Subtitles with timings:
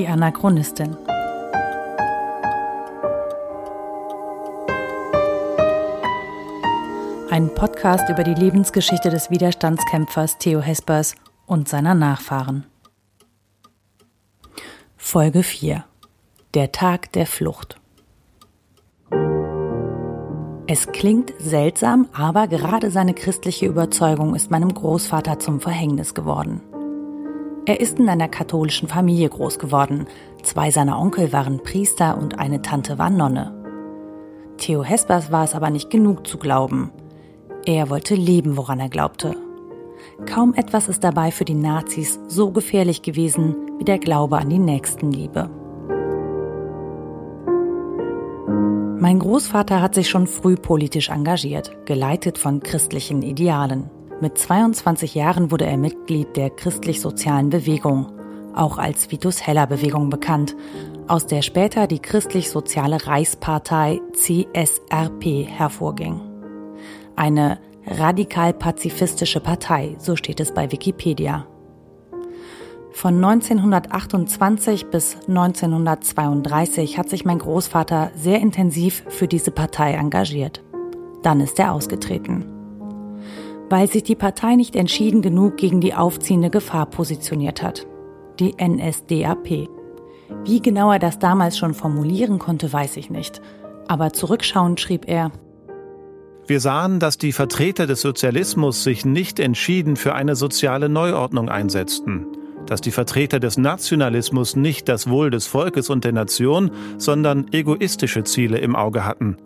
[0.00, 0.96] Die Anachronistin.
[7.28, 12.64] Ein Podcast über die Lebensgeschichte des Widerstandskämpfers Theo Hespers und seiner Nachfahren.
[14.96, 15.84] Folge 4.
[16.54, 17.78] Der Tag der Flucht.
[20.66, 26.62] Es klingt seltsam, aber gerade seine christliche Überzeugung ist meinem Großvater zum Verhängnis geworden.
[27.66, 30.06] Er ist in einer katholischen Familie groß geworden.
[30.42, 33.54] Zwei seiner Onkel waren Priester und eine Tante war Nonne.
[34.56, 36.90] Theo Hespers war es aber nicht genug zu glauben.
[37.66, 39.36] Er wollte leben, woran er glaubte.
[40.26, 44.58] Kaum etwas ist dabei für die Nazis so gefährlich gewesen wie der Glaube an die
[44.58, 45.50] Nächstenliebe.
[48.98, 53.90] Mein Großvater hat sich schon früh politisch engagiert, geleitet von christlichen Idealen.
[54.22, 58.12] Mit 22 Jahren wurde er Mitglied der christlich-sozialen Bewegung,
[58.54, 60.54] auch als Vitus Heller Bewegung bekannt,
[61.08, 66.20] aus der später die christlich-soziale Reichspartei CSRP hervorging.
[67.16, 71.46] Eine radikal-pazifistische Partei, so steht es bei Wikipedia.
[72.92, 80.62] Von 1928 bis 1932 hat sich mein Großvater sehr intensiv für diese Partei engagiert.
[81.22, 82.59] Dann ist er ausgetreten.
[83.70, 87.86] Weil sich die Partei nicht entschieden genug gegen die aufziehende Gefahr positioniert hat.
[88.38, 89.68] Die NSDAP.
[90.44, 93.40] Wie genau er das damals schon formulieren konnte, weiß ich nicht.
[93.88, 95.32] Aber zurückschauend schrieb er,
[96.46, 102.26] wir sahen, dass die Vertreter des Sozialismus sich nicht entschieden für eine soziale Neuordnung einsetzten
[102.66, 108.22] dass die Vertreter des Nationalismus nicht das Wohl des Volkes und der Nation, sondern egoistische
[108.22, 109.36] Ziele im Auge hatten,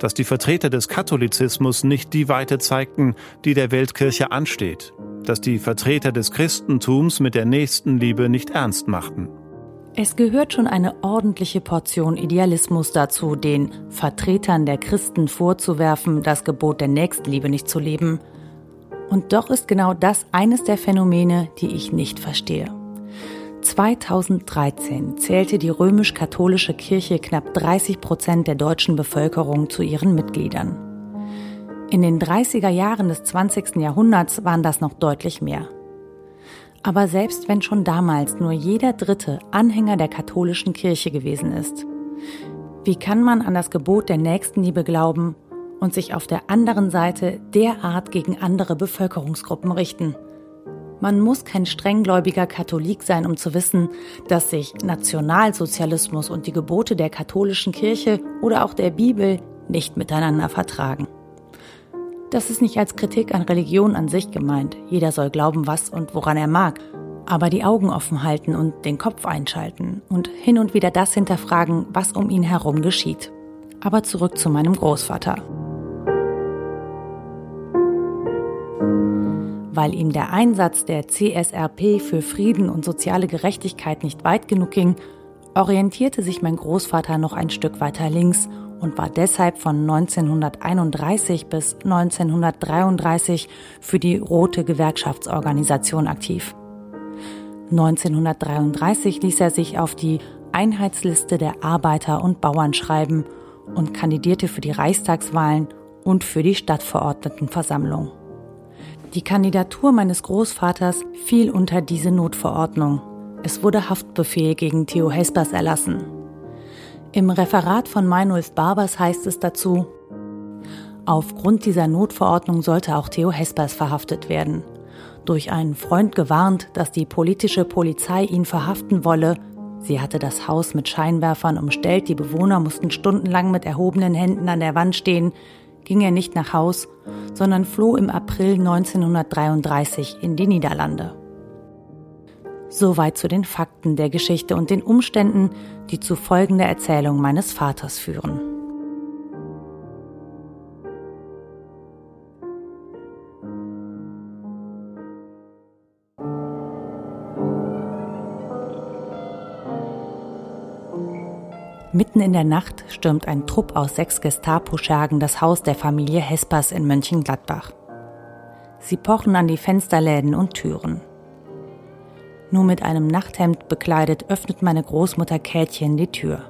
[0.00, 4.92] dass die Vertreter des Katholizismus nicht die Weite zeigten, die der Weltkirche ansteht,
[5.22, 9.28] dass die Vertreter des Christentums mit der Nächstenliebe nicht ernst machten.
[9.94, 16.80] Es gehört schon eine ordentliche Portion Idealismus dazu, den Vertretern der Christen vorzuwerfen, das Gebot
[16.80, 18.18] der Nächstenliebe nicht zu leben–
[19.10, 22.79] und doch ist genau das eines der Phänomene, die ich nicht verstehe.
[23.62, 30.76] 2013 zählte die römisch-katholische Kirche knapp 30 Prozent der deutschen Bevölkerung zu ihren Mitgliedern.
[31.90, 33.76] In den 30er Jahren des 20.
[33.76, 35.68] Jahrhunderts waren das noch deutlich mehr.
[36.82, 41.84] Aber selbst wenn schon damals nur jeder Dritte Anhänger der katholischen Kirche gewesen ist,
[42.84, 45.34] wie kann man an das Gebot der Nächstenliebe glauben
[45.80, 50.14] und sich auf der anderen Seite derart gegen andere Bevölkerungsgruppen richten.
[51.00, 53.88] Man muss kein strenggläubiger Katholik sein, um zu wissen,
[54.28, 60.48] dass sich Nationalsozialismus und die Gebote der katholischen Kirche oder auch der Bibel nicht miteinander
[60.48, 61.08] vertragen.
[62.30, 64.76] Das ist nicht als Kritik an Religion an sich gemeint.
[64.88, 66.78] Jeder soll glauben, was und woran er mag.
[67.26, 71.86] Aber die Augen offen halten und den Kopf einschalten und hin und wieder das hinterfragen,
[71.92, 73.32] was um ihn herum geschieht.
[73.80, 75.59] Aber zurück zu meinem Großvater.
[79.80, 84.96] Weil ihm der Einsatz der CSRP für Frieden und soziale Gerechtigkeit nicht weit genug ging,
[85.54, 88.46] orientierte sich mein Großvater noch ein Stück weiter links
[88.78, 93.48] und war deshalb von 1931 bis 1933
[93.80, 96.54] für die Rote Gewerkschaftsorganisation aktiv.
[97.70, 100.18] 1933 ließ er sich auf die
[100.52, 103.24] Einheitsliste der Arbeiter und Bauern schreiben
[103.74, 105.68] und kandidierte für die Reichstagswahlen
[106.04, 108.19] und für die Stadtverordnetenversammlung.
[109.14, 113.00] Die Kandidatur meines Großvaters fiel unter diese Notverordnung.
[113.42, 116.04] Es wurde Haftbefehl gegen Theo Hespers erlassen.
[117.10, 119.88] Im Referat von Meinulf Barbers heißt es dazu,
[121.06, 124.62] Aufgrund dieser Notverordnung sollte auch Theo Hespers verhaftet werden.
[125.24, 129.34] Durch einen Freund gewarnt, dass die politische Polizei ihn verhaften wolle,
[129.80, 134.60] sie hatte das Haus mit Scheinwerfern umstellt, die Bewohner mussten stundenlang mit erhobenen Händen an
[134.60, 135.32] der Wand stehen,
[135.90, 136.86] ging er nicht nach Haus,
[137.34, 141.16] sondern floh im April 1933 in die Niederlande.
[142.68, 145.50] Soweit zu den Fakten der Geschichte und den Umständen,
[145.90, 148.49] die zu folgender Erzählung meines Vaters führen.
[161.92, 166.70] Mitten in der Nacht stürmt ein Trupp aus sechs Gestapo-Schergen das Haus der Familie Hespers
[166.70, 167.72] in Mönchengladbach.
[168.78, 171.00] Sie pochen an die Fensterläden und Türen.
[172.52, 176.44] Nur mit einem Nachthemd bekleidet öffnet meine Großmutter Kätchen die Tür.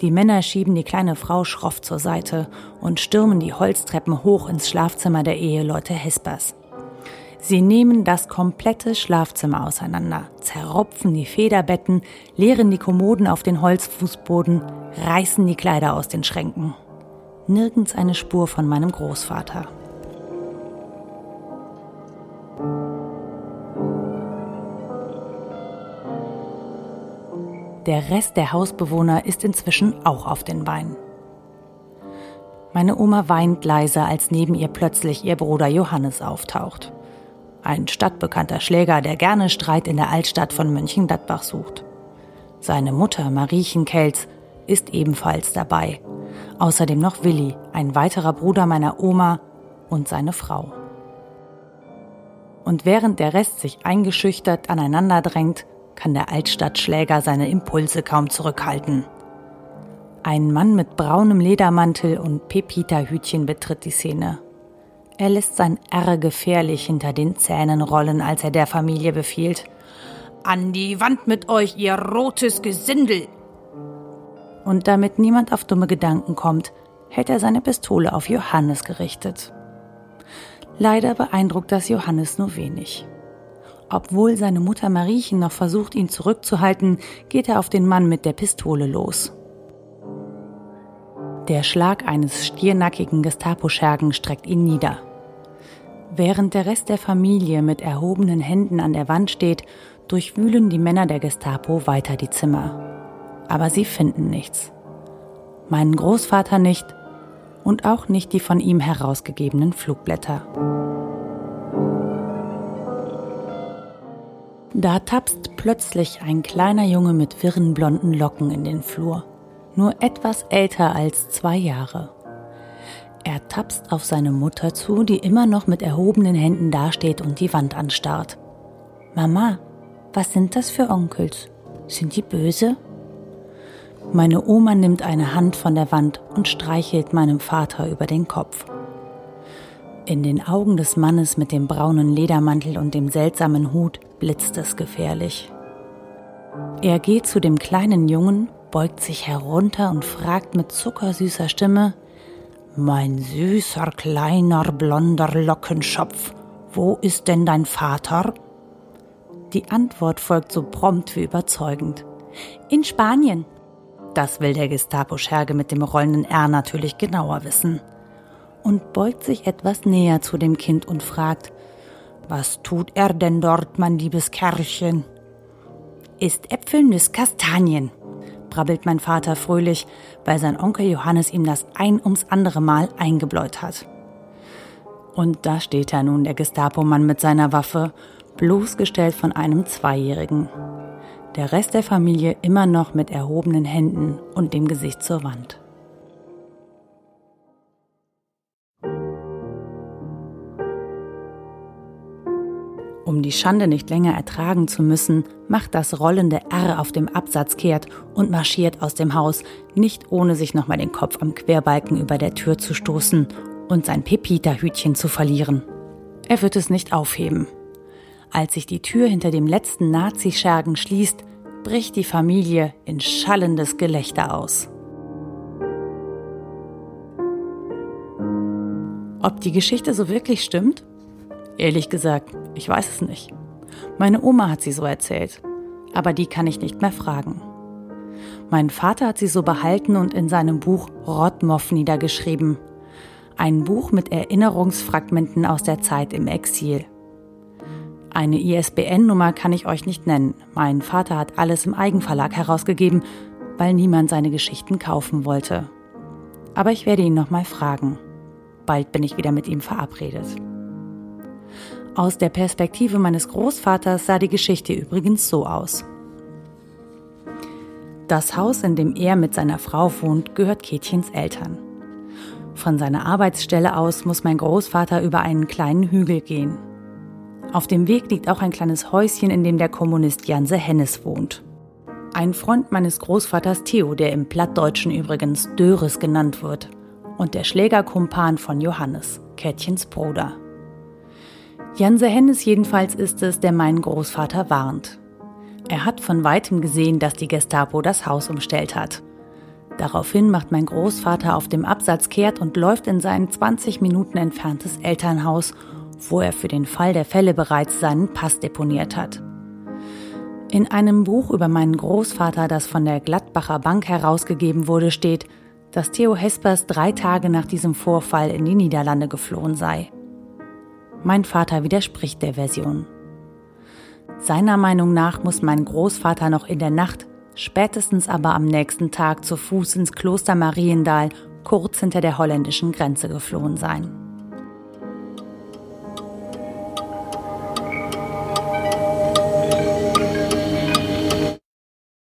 [0.00, 2.48] Die Männer schieben die kleine Frau schroff zur Seite
[2.80, 6.54] und stürmen die Holztreppen hoch ins Schlafzimmer der Eheleute Hespers.
[7.42, 12.02] Sie nehmen das komplette Schlafzimmer auseinander, zerrupfen die Federbetten,
[12.36, 14.62] leeren die Kommoden auf den Holzfußboden,
[15.04, 16.74] reißen die Kleider aus den Schränken.
[17.46, 19.66] Nirgends eine Spur von meinem Großvater.
[27.86, 30.96] Der Rest der Hausbewohner ist inzwischen auch auf den Beinen.
[32.74, 36.92] Meine Oma weint leise, als neben ihr plötzlich ihr Bruder Johannes auftaucht.
[37.62, 41.84] Ein stadtbekannter Schläger, der gerne Streit in der Altstadt von Mönchengladbach sucht.
[42.60, 44.28] Seine Mutter Mariechen Kelz
[44.66, 46.00] ist ebenfalls dabei.
[46.58, 49.40] Außerdem noch Willi, ein weiterer Bruder meiner Oma
[49.88, 50.72] und seine Frau.
[52.64, 59.04] Und während der Rest sich eingeschüchtert aneinander drängt, kann der Altstadtschläger seine Impulse kaum zurückhalten.
[60.22, 64.38] Ein Mann mit braunem Ledermantel und Pepita-Hütchen betritt die Szene.
[65.20, 69.64] Er lässt sein R gefährlich hinter den Zähnen rollen, als er der Familie befiehlt:
[70.44, 73.28] An die Wand mit euch, ihr rotes Gesindel!
[74.64, 76.72] Und damit niemand auf dumme Gedanken kommt,
[77.10, 79.52] hält er seine Pistole auf Johannes gerichtet.
[80.78, 83.06] Leider beeindruckt das Johannes nur wenig.
[83.90, 86.96] Obwohl seine Mutter Mariechen noch versucht, ihn zurückzuhalten,
[87.28, 89.34] geht er auf den Mann mit der Pistole los.
[91.48, 95.09] Der Schlag eines stiernackigen Gestapo-Schergen streckt ihn nieder.
[96.14, 99.62] Während der Rest der Familie mit erhobenen Händen an der Wand steht,
[100.08, 103.44] durchwühlen die Männer der Gestapo weiter die Zimmer.
[103.48, 104.72] Aber sie finden nichts.
[105.68, 106.84] Meinen Großvater nicht
[107.62, 110.42] und auch nicht die von ihm herausgegebenen Flugblätter.
[114.74, 119.24] Da tapst plötzlich ein kleiner Junge mit wirren blonden Locken in den Flur,
[119.76, 122.10] nur etwas älter als zwei Jahre.
[123.24, 127.52] Er tapst auf seine Mutter zu, die immer noch mit erhobenen Händen dasteht und die
[127.52, 128.38] Wand anstarrt.
[129.14, 129.58] Mama,
[130.12, 131.48] was sind das für Onkels?
[131.86, 132.76] Sind die böse?
[134.12, 138.64] Meine Oma nimmt eine Hand von der Wand und streichelt meinem Vater über den Kopf.
[140.06, 144.76] In den Augen des Mannes mit dem braunen Ledermantel und dem seltsamen Hut blitzt es
[144.76, 145.52] gefährlich.
[146.82, 151.92] Er geht zu dem kleinen Jungen, beugt sich herunter und fragt mit zuckersüßer Stimme
[152.76, 156.32] Mein süßer kleiner blonder Lockenschopf,
[156.72, 158.32] wo ist denn dein Vater?
[159.52, 162.04] Die Antwort folgt so prompt wie überzeugend.
[162.68, 163.44] In Spanien.
[164.14, 167.80] Das will der Gestapo-Scherge mit dem rollenden R natürlich genauer wissen
[168.62, 171.52] und beugt sich etwas näher zu dem Kind und fragt,
[172.28, 175.04] was tut er denn dort, mein liebes Kerlchen?
[176.20, 177.90] Ist Äpfel Nüss Kastanien,
[178.50, 179.86] brabbelt mein Vater fröhlich,
[180.24, 183.86] weil sein Onkel Johannes ihm das ein ums andere Mal eingebläut hat.
[185.14, 187.92] Und da steht er nun, der Gestapo-Mann mit seiner Waffe,
[188.36, 190.48] bloßgestellt von einem Zweijährigen.
[191.36, 195.60] Der Rest der Familie immer noch mit erhobenen Händen und dem Gesicht zur Wand.
[203.10, 207.56] Um die Schande nicht länger ertragen zu müssen, macht das rollende R auf dem Absatz
[207.56, 209.42] kehrt und marschiert aus dem Haus,
[209.74, 213.26] nicht ohne sich nochmal den Kopf am Querbalken über der Tür zu stoßen
[213.68, 215.64] und sein Pepita-Hütchen zu verlieren.
[216.28, 217.48] Er wird es nicht aufheben.
[218.30, 221.24] Als sich die Tür hinter dem letzten Nazi-Schergen schließt,
[221.64, 224.68] bricht die Familie in schallendes Gelächter aus.
[229.20, 230.84] Ob die Geschichte so wirklich stimmt?
[231.60, 233.34] Ehrlich gesagt, ich weiß es nicht.
[233.98, 235.42] Meine Oma hat sie so erzählt,
[235.92, 237.42] aber die kann ich nicht mehr fragen.
[238.48, 242.56] Mein Vater hat sie so behalten und in seinem Buch Rottmoff niedergeschrieben.
[243.36, 246.86] Ein Buch mit Erinnerungsfragmenten aus der Zeit im Exil.
[248.08, 250.32] Eine ISBN-Nummer kann ich euch nicht nennen.
[250.54, 253.02] Mein Vater hat alles im Eigenverlag herausgegeben,
[253.58, 255.68] weil niemand seine Geschichten kaufen wollte.
[256.54, 257.98] Aber ich werde ihn nochmal fragen.
[258.64, 260.24] Bald bin ich wieder mit ihm verabredet.
[261.96, 265.84] Aus der Perspektive meines Großvaters sah die Geschichte übrigens so aus.
[268.06, 271.58] Das Haus, in dem er mit seiner Frau wohnt, gehört Kätchens Eltern.
[272.54, 276.58] Von seiner Arbeitsstelle aus muss mein Großvater über einen kleinen Hügel gehen.
[277.52, 281.42] Auf dem Weg liegt auch ein kleines Häuschen, in dem der Kommunist Janse Hennes wohnt.
[282.14, 286.68] Ein Freund meines Großvaters Theo, der im Plattdeutschen übrigens Döres genannt wird,
[287.18, 290.39] und der Schlägerkumpan von Johannes, Kätchens Bruder.
[291.76, 294.98] Janse Hennes jedenfalls ist es, der meinen Großvater warnt.
[295.68, 299.02] Er hat von weitem gesehen, dass die Gestapo das Haus umstellt hat.
[299.78, 304.78] Daraufhin macht mein Großvater auf dem Absatz kehrt und läuft in sein 20 Minuten entferntes
[304.82, 305.54] Elternhaus,
[306.08, 309.22] wo er für den Fall der Fälle bereits seinen Pass deponiert hat.
[310.50, 315.26] In einem Buch über meinen Großvater, das von der Gladbacher Bank herausgegeben wurde, steht,
[315.70, 319.90] dass Theo Hespers drei Tage nach diesem Vorfall in die Niederlande geflohen sei.
[321.02, 322.86] Mein Vater widerspricht der Version.
[324.18, 329.24] Seiner Meinung nach muss mein Großvater noch in der Nacht, spätestens aber am nächsten Tag
[329.24, 331.08] zu Fuß ins Kloster Mariendal,
[331.42, 333.99] kurz hinter der holländischen Grenze geflohen sein.